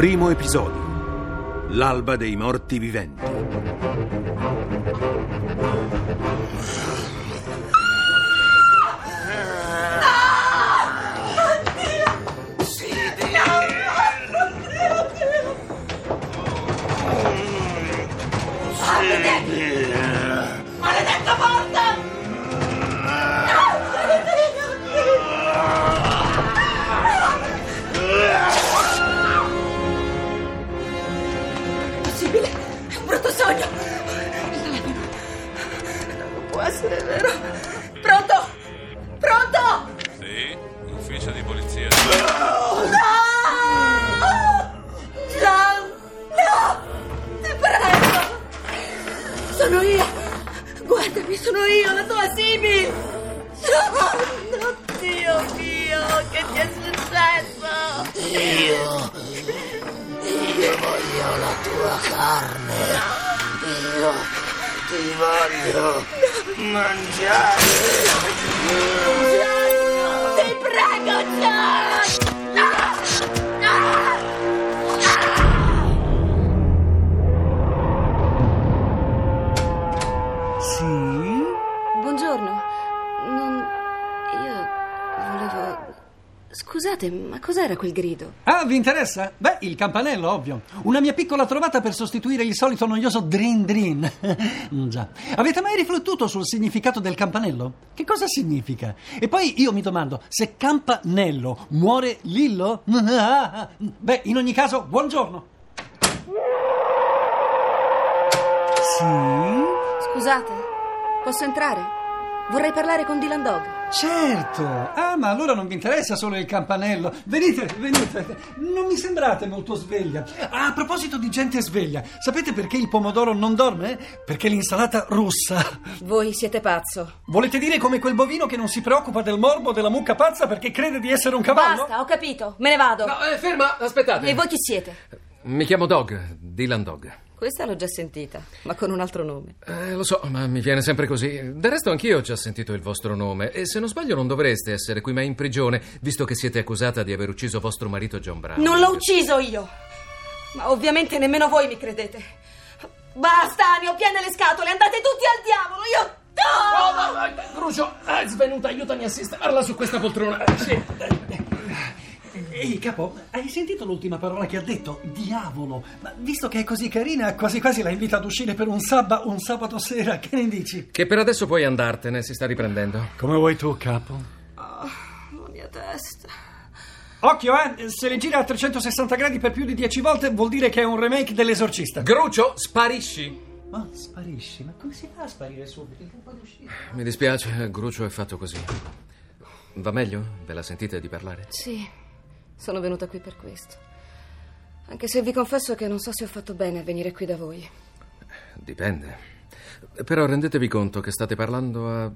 [0.00, 3.22] Primo episodio L'alba dei morti viventi
[41.20, 41.88] ufficio di polizia.
[41.88, 42.88] No!
[45.40, 45.58] No!
[46.38, 46.80] No!
[47.42, 48.20] Ti prego!
[49.56, 50.06] Sono io!
[50.84, 52.88] Guardami, sono io, la tua Sibyl!
[52.88, 53.90] No!
[54.56, 57.68] no, Dio mio, che ti è successo?
[58.28, 59.10] Io,
[60.22, 62.78] io voglio la tua carne.
[63.98, 64.12] Io
[64.88, 66.04] ti voglio
[66.56, 67.90] mangiare.
[70.70, 71.98] Prego, John!
[72.54, 72.66] No!
[73.58, 73.74] No!
[80.60, 80.86] Sì?
[82.02, 82.62] Buongiorno.
[83.26, 83.66] Non.
[84.44, 84.68] Io
[85.32, 86.09] volevo.
[86.52, 88.32] Scusate, ma cos'era quel grido?
[88.42, 89.30] Ah, vi interessa?
[89.36, 90.62] Beh, il campanello, ovvio.
[90.82, 94.10] Una mia piccola trovata per sostituire il solito noioso drin drin.
[94.88, 95.08] Già.
[95.36, 97.72] Avete mai riflettuto sul significato del campanello?
[97.94, 98.96] Che cosa significa?
[99.20, 102.82] E poi io mi domando, se campanello muore Lillo?
[103.78, 105.46] Beh, in ogni caso, buongiorno.
[108.98, 109.04] Sì?
[110.12, 110.52] Scusate,
[111.22, 111.99] posso entrare?
[112.50, 113.62] Vorrei parlare con Dylan Dog.
[113.92, 114.66] Certo!
[114.66, 117.14] Ah, ma allora non vi interessa solo il campanello.
[117.26, 118.36] Venite, venite.
[118.56, 120.24] Non mi sembrate molto sveglia.
[120.50, 123.96] Ah, a proposito di gente sveglia, sapete perché il pomodoro non dorme?
[124.26, 125.64] Perché l'insalata russa.
[126.02, 127.20] Voi siete pazzo.
[127.26, 130.72] Volete dire come quel bovino che non si preoccupa del morbo della mucca pazza perché
[130.72, 131.82] crede di essere un cavallo?
[131.82, 132.56] Basta, ho capito.
[132.58, 133.06] Me ne vado.
[133.06, 134.26] No, eh, ferma, aspettate.
[134.26, 134.96] E voi chi siete?
[135.42, 137.28] Mi chiamo Dog, Dylan Dog.
[137.40, 139.54] Questa l'ho già sentita, ma con un altro nome.
[139.64, 141.40] Eh, lo so, ma mi viene sempre così.
[141.54, 144.72] Del resto anch'io ho già sentito il vostro nome e se non sbaglio non dovreste
[144.72, 148.40] essere qui ma in prigione, visto che siete accusata di aver ucciso vostro marito John
[148.40, 148.60] Brown.
[148.60, 149.66] Non l'ho ucciso io!
[150.52, 152.22] Ma ovviamente nemmeno voi mi credete.
[153.14, 156.18] Basta, ne ho piene le scatole, andate tutti al diavolo, io...
[156.42, 160.44] Oh, no, no, Crucio, ah, svenuta, aiutami a sistemarla su questa poltrona.
[160.58, 160.78] Sì.
[162.60, 165.00] Ehi, capo, hai sentito l'ultima parola che ha detto?
[165.02, 165.82] Diavolo!
[166.00, 169.22] Ma visto che è così carina, quasi quasi la invita ad uscire per un, sabba,
[169.24, 170.18] un sabato sera.
[170.18, 170.88] Che ne dici?
[170.90, 173.12] Che per adesso puoi andartene, si sta riprendendo.
[173.16, 174.14] Come vuoi tu, capo?
[174.56, 176.28] La mia testa.
[177.20, 177.88] Occhio, eh!
[177.88, 180.84] Se le gira a 360 gradi per più di 10 volte vuol dire che è
[180.84, 182.02] un remake dell'esorcista.
[182.02, 183.40] Grucio, sparisci.
[183.70, 184.64] Ma sparisci?
[184.64, 186.02] Ma come si fa a sparire subito?
[186.02, 186.70] Non può uscire.
[186.92, 188.58] Mi dispiace, Grucio è fatto così.
[189.72, 190.22] Va meglio?
[190.44, 191.46] Ve la sentite di parlare?
[191.48, 191.88] Sì,
[192.60, 193.74] sono venuta qui per questo.
[194.88, 197.36] Anche se vi confesso che non so se ho fatto bene a venire qui da
[197.36, 197.66] voi.
[198.54, 199.28] Dipende.
[200.04, 202.12] Però rendetevi conto che state parlando a.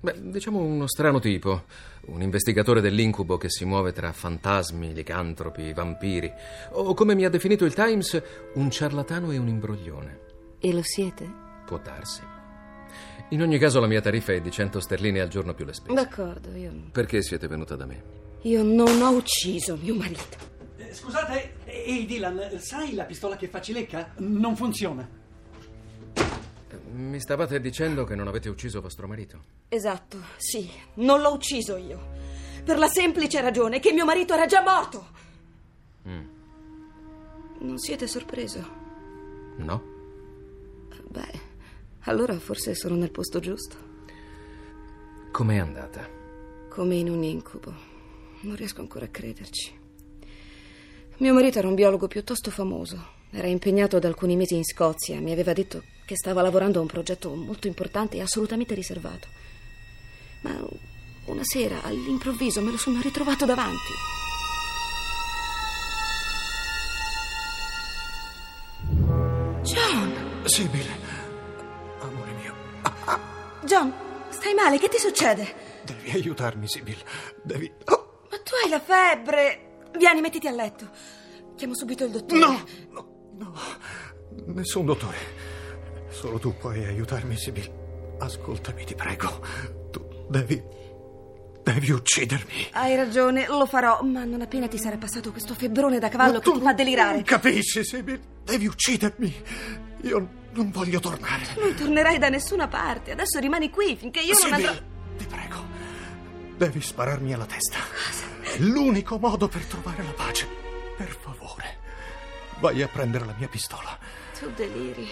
[0.00, 1.64] Beh, diciamo uno strano tipo.
[2.06, 6.32] Un investigatore dell'incubo che si muove tra fantasmi, licantropi, vampiri.
[6.70, 8.20] O come mi ha definito il Times,
[8.54, 10.20] un ciarlatano e un imbroglione.
[10.58, 11.30] E lo siete?
[11.66, 12.22] Può darsi.
[13.30, 15.94] In ogni caso la mia tariffa è di 100 sterline al giorno più le spese.
[15.94, 16.72] D'accordo, io.
[16.90, 18.27] Perché siete venuta da me?
[18.42, 20.36] Io non ho ucciso mio marito.
[20.76, 24.12] Eh, scusate, ehi Dylan, sai la pistola che fa cilecca?
[24.18, 25.16] Non funziona.
[26.92, 29.42] Mi stavate dicendo che non avete ucciso vostro marito?
[29.68, 32.16] Esatto, sì, non l'ho ucciso io.
[32.64, 35.06] Per la semplice ragione che mio marito era già morto.
[37.60, 38.66] Non siete sorpreso?
[39.56, 39.82] No?
[41.08, 41.40] Beh,
[42.02, 43.76] allora forse sono nel posto giusto.
[45.32, 46.08] Com'è andata?
[46.68, 47.87] Come in un incubo
[48.42, 49.72] non riesco ancora a crederci.
[51.18, 53.16] Mio marito era un biologo piuttosto famoso.
[53.30, 55.20] Era impegnato da alcuni mesi in Scozia.
[55.20, 59.26] Mi aveva detto che stava lavorando a un progetto molto importante e assolutamente riservato.
[60.42, 60.56] Ma
[61.24, 63.92] una sera, all'improvviso, me lo sono ritrovato davanti.
[69.62, 70.42] John!
[70.44, 70.86] Sibyl,
[71.98, 72.54] amore mio.
[73.64, 73.92] John,
[74.30, 74.78] stai male?
[74.78, 75.82] Che ti succede?
[75.84, 76.96] Devi aiutarmi, Sibyl.
[77.42, 77.70] Devi...
[77.86, 77.97] Oh!
[78.62, 79.80] Hai la febbre.
[79.96, 80.88] Vieni, mettiti a letto.
[81.56, 82.40] Chiamo subito il dottore.
[82.40, 83.06] no, no,
[83.36, 83.52] no,
[84.46, 85.16] nessun dottore.
[86.10, 87.70] Solo tu puoi aiutarmi, Sibyl.
[88.18, 89.40] Ascoltami, ti prego.
[89.90, 90.76] Tu devi...
[91.62, 92.68] Devi uccidermi.
[92.72, 96.40] Hai ragione, lo farò, ma non appena ti sarà passato questo febbrone da cavallo Ma
[96.40, 97.14] che ti fa delirare.
[97.16, 98.18] Non capisci, Sibyl?
[98.42, 99.34] Devi uccidermi.
[100.02, 101.42] Io non voglio tornare.
[101.58, 103.12] Non tornerai da nessuna parte.
[103.12, 104.82] Adesso rimani qui finché io non Sibyl, andrò.
[105.18, 105.56] ti prego.
[106.56, 107.76] Devi spararmi alla testa.
[107.76, 108.27] È
[108.58, 110.46] l'unico modo per trovare la pace.
[110.96, 111.76] Per favore.
[112.60, 113.96] Vai a prendere la mia pistola.
[114.38, 115.08] Tu deliri.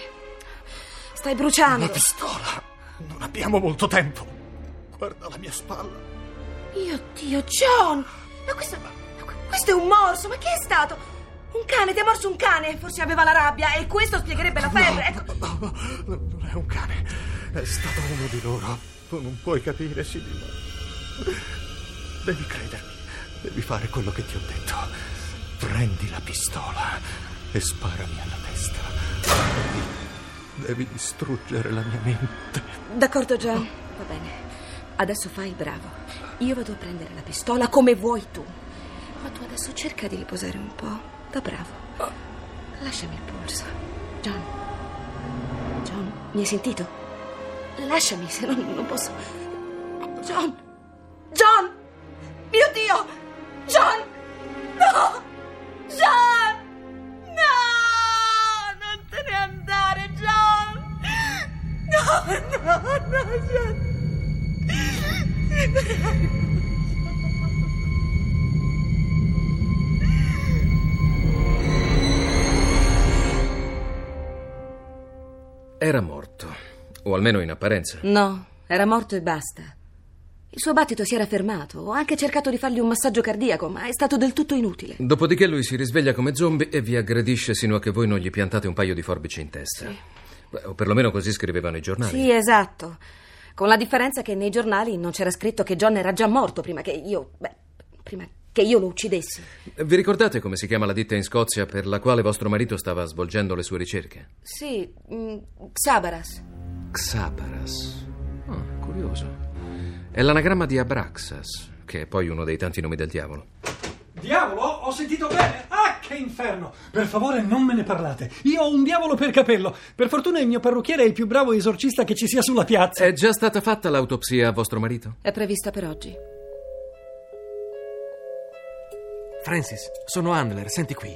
[1.13, 1.85] Stai bruciando.
[1.85, 2.61] La pistola.
[2.97, 4.25] Non abbiamo molto tempo.
[4.97, 6.15] Guarda la mia spalla.
[6.73, 8.05] Mio Dio, John!
[8.45, 8.77] Ma questo.
[9.47, 10.97] questo è un morso, ma che è stato?
[11.51, 12.77] Un cane, ti ha morso un cane?
[12.77, 15.07] Forse aveva la rabbia e questo spiegherebbe la febbre.
[15.07, 15.33] Ecco.
[15.39, 15.73] No, no,
[16.05, 17.05] no, non è un cane.
[17.53, 18.77] È stato uno di loro.
[19.09, 20.43] Tu non puoi capire, Sibyl.
[22.25, 22.96] Devi credermi.
[23.41, 24.75] Devi fare quello che ti ho detto.
[25.59, 26.99] Prendi la pistola
[27.51, 28.79] e sparami alla testa.
[29.21, 32.61] Devi, devi distruggere la mia mente.
[32.93, 33.67] D'accordo, John.
[33.97, 34.45] Va bene.
[34.95, 35.89] Adesso fai il bravo.
[36.39, 38.43] Io vado a prendere la pistola come vuoi tu.
[39.21, 40.99] Ma tu adesso cerca di riposare un po'.
[41.31, 41.85] Da bravo.
[42.81, 43.63] Lasciami il polso.
[44.21, 44.41] John.
[45.83, 46.87] John, mi hai sentito?
[47.87, 49.11] Lasciami, se no non posso.
[50.23, 50.55] John.
[51.31, 51.71] John!
[52.51, 53.25] Mio Dio!
[53.67, 53.99] John!
[54.77, 55.21] No!
[55.89, 56.55] John!
[57.39, 57.53] No!
[58.79, 60.99] Non te ne andare, John!
[61.91, 62.01] No,
[62.63, 63.21] no, no,
[63.51, 63.85] John!
[75.79, 76.53] Era morto,
[77.03, 77.99] o almeno in apparenza.
[78.01, 79.76] No, era morto e basta.
[80.57, 81.81] Il suo battito si era fermato.
[81.81, 84.95] Ho anche cercato di fargli un massaggio cardiaco, ma è stato del tutto inutile.
[84.97, 88.31] Dopodiché lui si risveglia come zombie e vi aggredisce sino a che voi non gli
[88.31, 89.85] piantate un paio di forbici in testa.
[90.49, 92.09] Beh, o perlomeno così scrivevano i giornali.
[92.09, 92.97] Sì, esatto.
[93.53, 96.81] Con la differenza che nei giornali non c'era scritto che John era già morto prima
[96.81, 97.33] che io.
[97.37, 97.55] Beh,
[98.01, 99.43] prima che io lo uccidessi.
[99.75, 103.05] Vi ricordate come si chiama la ditta in Scozia per la quale vostro marito stava
[103.05, 104.29] svolgendo le sue ricerche?
[104.41, 105.37] Sì, mm,
[105.71, 106.43] Xabaras.
[106.89, 108.05] Xabaras.
[108.47, 109.46] Ah, curioso.
[110.17, 113.49] È l'anagramma di Abraxas, che è poi uno dei tanti nomi del diavolo.
[114.19, 114.63] Diavolo?
[114.63, 115.65] Ho sentito bene?
[115.67, 116.73] Ah, che inferno!
[116.89, 118.31] Per favore, non me ne parlate.
[118.45, 119.75] Io ho un diavolo per capello.
[119.93, 123.05] Per fortuna il mio parrucchiere è il più bravo esorcista che ci sia sulla piazza.
[123.05, 125.17] È già stata fatta l'autopsia a vostro marito?
[125.21, 126.11] È prevista per oggi.
[129.43, 131.15] Francis, sono Handler, senti qui.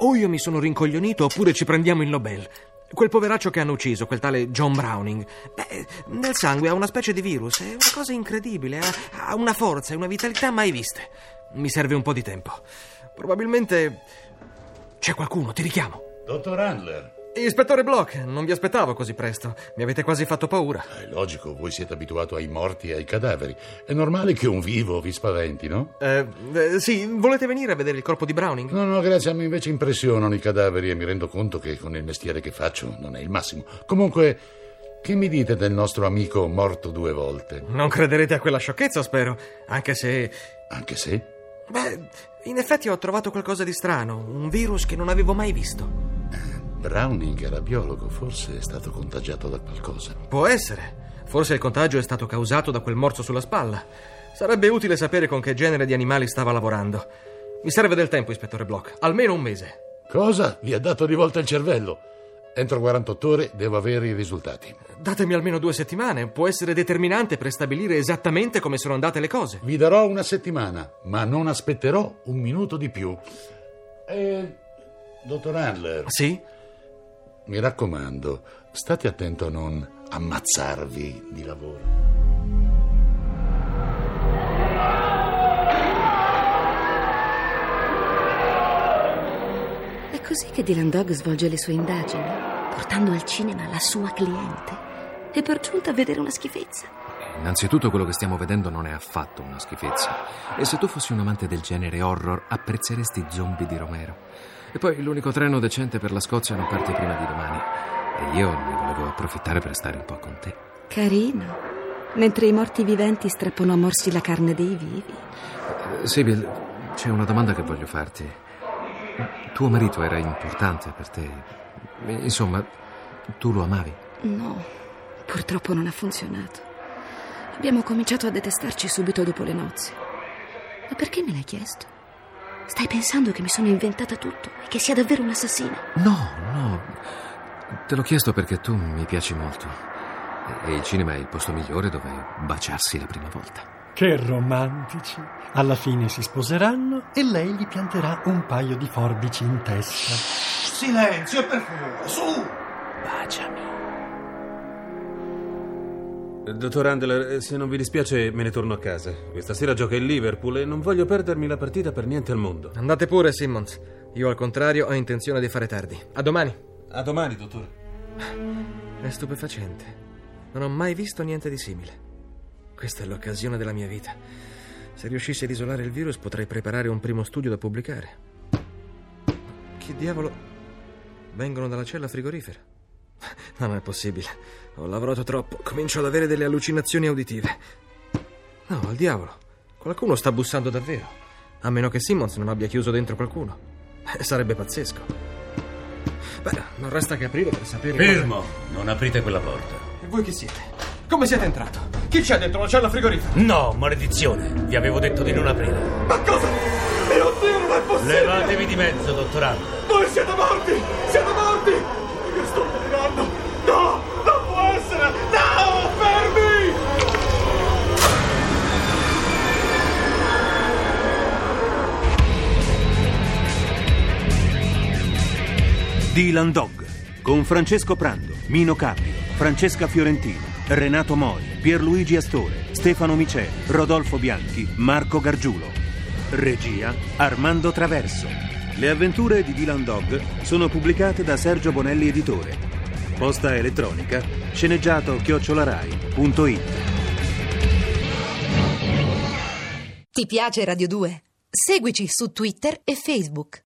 [0.00, 2.46] O io mi sono rincoglionito oppure ci prendiamo il Nobel.
[2.92, 7.12] Quel poveraccio che hanno ucciso, quel tale John Browning, beh, nel sangue ha una specie
[7.12, 11.08] di virus, è una cosa incredibile, ha, ha una forza e una vitalità mai viste.
[11.54, 12.52] Mi serve un po' di tempo.
[13.14, 14.02] Probabilmente
[14.98, 16.02] c'è qualcuno, ti richiamo.
[16.24, 19.54] Dottor Handler, Ispettore Block, non vi aspettavo così presto.
[19.76, 20.84] Mi avete quasi fatto paura.
[21.02, 23.54] è logico, voi siete abituato ai morti e ai cadaveri.
[23.84, 25.94] È normale che un vivo vi spaventi, no?
[25.98, 28.70] Eh, eh, sì, volete venire a vedere il corpo di Browning?
[28.70, 31.96] No, no, grazie, a me invece impressionano i cadaveri e mi rendo conto che con
[31.96, 33.64] il mestiere che faccio non è il massimo.
[33.84, 34.38] Comunque,
[35.02, 37.62] che mi dite del nostro amico morto due volte?
[37.66, 39.36] Non crederete a quella sciocchezza, spero.
[39.66, 40.30] Anche se.
[40.68, 41.20] Anche se?
[41.68, 42.08] Beh,
[42.44, 46.13] in effetti ho trovato qualcosa di strano, un virus che non avevo mai visto.
[46.88, 50.14] Browning era biologo, forse è stato contagiato da qualcosa.
[50.28, 51.22] Può essere.
[51.24, 53.82] Forse il contagio è stato causato da quel morso sulla spalla.
[54.34, 57.06] Sarebbe utile sapere con che genere di animali stava lavorando.
[57.62, 60.02] Mi serve del tempo, ispettore Block, almeno un mese.
[60.10, 60.58] Cosa?
[60.60, 61.98] Vi ha dato di volta il cervello?
[62.54, 64.72] Entro 48 ore devo avere i risultati.
[64.98, 69.58] Datemi almeno due settimane, può essere determinante per stabilire esattamente come sono andate le cose.
[69.62, 73.16] Vi darò una settimana, ma non aspetterò un minuto di più.
[74.06, 74.54] Eh,
[75.22, 76.38] dottor Handler, Sì?
[77.46, 82.02] Mi raccomando, state attento a non ammazzarvi di lavoro.
[90.10, 92.24] È così che Dylan Dog svolge le sue indagini,
[92.70, 94.92] portando al cinema la sua cliente.
[95.32, 97.03] E per giunta a vedere una schifezza.
[97.38, 100.56] Innanzitutto quello che stiamo vedendo non è affatto una schifezza.
[100.56, 104.16] E se tu fossi un amante del genere horror, apprezzeresti Zombie di Romero.
[104.72, 107.58] E poi l'unico treno decente per la Scozia non parte prima di domani.
[108.18, 110.54] E io ne volevo approfittare per stare un po' con te.
[110.88, 111.72] Carino.
[112.14, 115.04] Mentre i morti viventi strappano a morsi la carne dei vivi.
[116.02, 116.48] Eh, Sibyl,
[116.94, 118.28] c'è una domanda che voglio farti.
[119.52, 121.30] Tuo marito era importante per te.
[122.06, 122.64] Insomma,
[123.38, 123.92] Tu lo amavi?
[124.22, 124.62] No,
[125.24, 126.72] purtroppo non ha funzionato.
[127.56, 129.92] Abbiamo cominciato a detestarci subito dopo le nozze.
[130.88, 131.86] Ma perché me l'hai chiesto?
[132.66, 135.76] Stai pensando che mi sono inventata tutto e che sia davvero un'assassina?
[135.94, 136.80] No, no.
[137.86, 139.66] Te l'ho chiesto perché tu mi piaci molto.
[140.64, 143.62] E il cinema è il posto migliore dove baciarsi la prima volta.
[143.94, 145.22] Che romantici.
[145.52, 150.14] Alla fine si sposeranno e lei gli pianterà un paio di forbici in testa.
[150.74, 152.46] Silenzio, per favore, su!
[153.02, 153.63] Baciami.
[156.44, 159.14] Dottor Handler, se non vi dispiace me ne torno a casa.
[159.32, 162.70] Questa sera gioca il Liverpool e non voglio perdermi la partita per niente al mondo.
[162.74, 163.80] Andate pure, Simmons.
[164.12, 165.98] Io al contrario ho intenzione di fare tardi.
[166.12, 166.54] A domani.
[166.90, 167.68] A domani, dottore.
[169.00, 170.02] È stupefacente.
[170.52, 171.98] Non ho mai visto niente di simile.
[172.76, 174.14] Questa è l'occasione della mia vita.
[174.92, 178.08] Se riuscissi ad isolare il virus potrei preparare un primo studio da pubblicare.
[179.78, 180.30] Chi diavolo?
[181.32, 182.58] Vengono dalla cella frigorifera.
[183.56, 184.26] No, non è possibile.
[184.76, 185.58] Ho lavorato troppo.
[185.62, 187.56] Comincio ad avere delle allucinazioni uditive.
[188.66, 189.32] No, al diavolo.
[189.78, 191.06] Qualcuno sta bussando davvero.
[191.60, 193.56] A meno che Simmons non abbia chiuso dentro qualcuno.
[194.18, 195.32] Eh, Sarebbe pazzesco.
[196.42, 197.96] Beh, non resta che aprire per sapere.
[197.96, 198.44] Fermo!
[198.72, 199.74] Non aprite quella porta.
[200.02, 200.60] E voi chi siete?
[201.08, 201.78] Come siete entrato?
[202.08, 203.32] Chi c'è dentro la cella frigorifera?
[203.42, 204.48] No, maledizione!
[204.66, 205.78] Vi avevo detto di non aprire.
[206.06, 206.46] Ma cosa?
[207.08, 208.20] Mio Dio, non è possibile!
[208.20, 209.64] Levatevi di mezzo, dottorando.
[209.86, 210.72] Voi siete morti!
[211.08, 211.43] Siete morti!
[226.14, 226.86] Dylan Dog
[227.22, 234.64] con Francesco Prando, Mino Caprio, Francesca Fiorentino, Renato Mori, Pierluigi Astore, Stefano Micè, Rodolfo Bianchi,
[234.76, 235.66] Marco Gargiulo.
[236.30, 238.28] Regia Armando Traverso.
[238.76, 242.56] Le avventure di Dylan Dog sono pubblicate da Sergio Bonelli Editore.
[243.18, 246.62] Posta elettronica sceneggiato chiocciolarai.it
[250.12, 251.22] Ti piace Radio 2?
[251.50, 253.62] Seguici su Twitter e Facebook.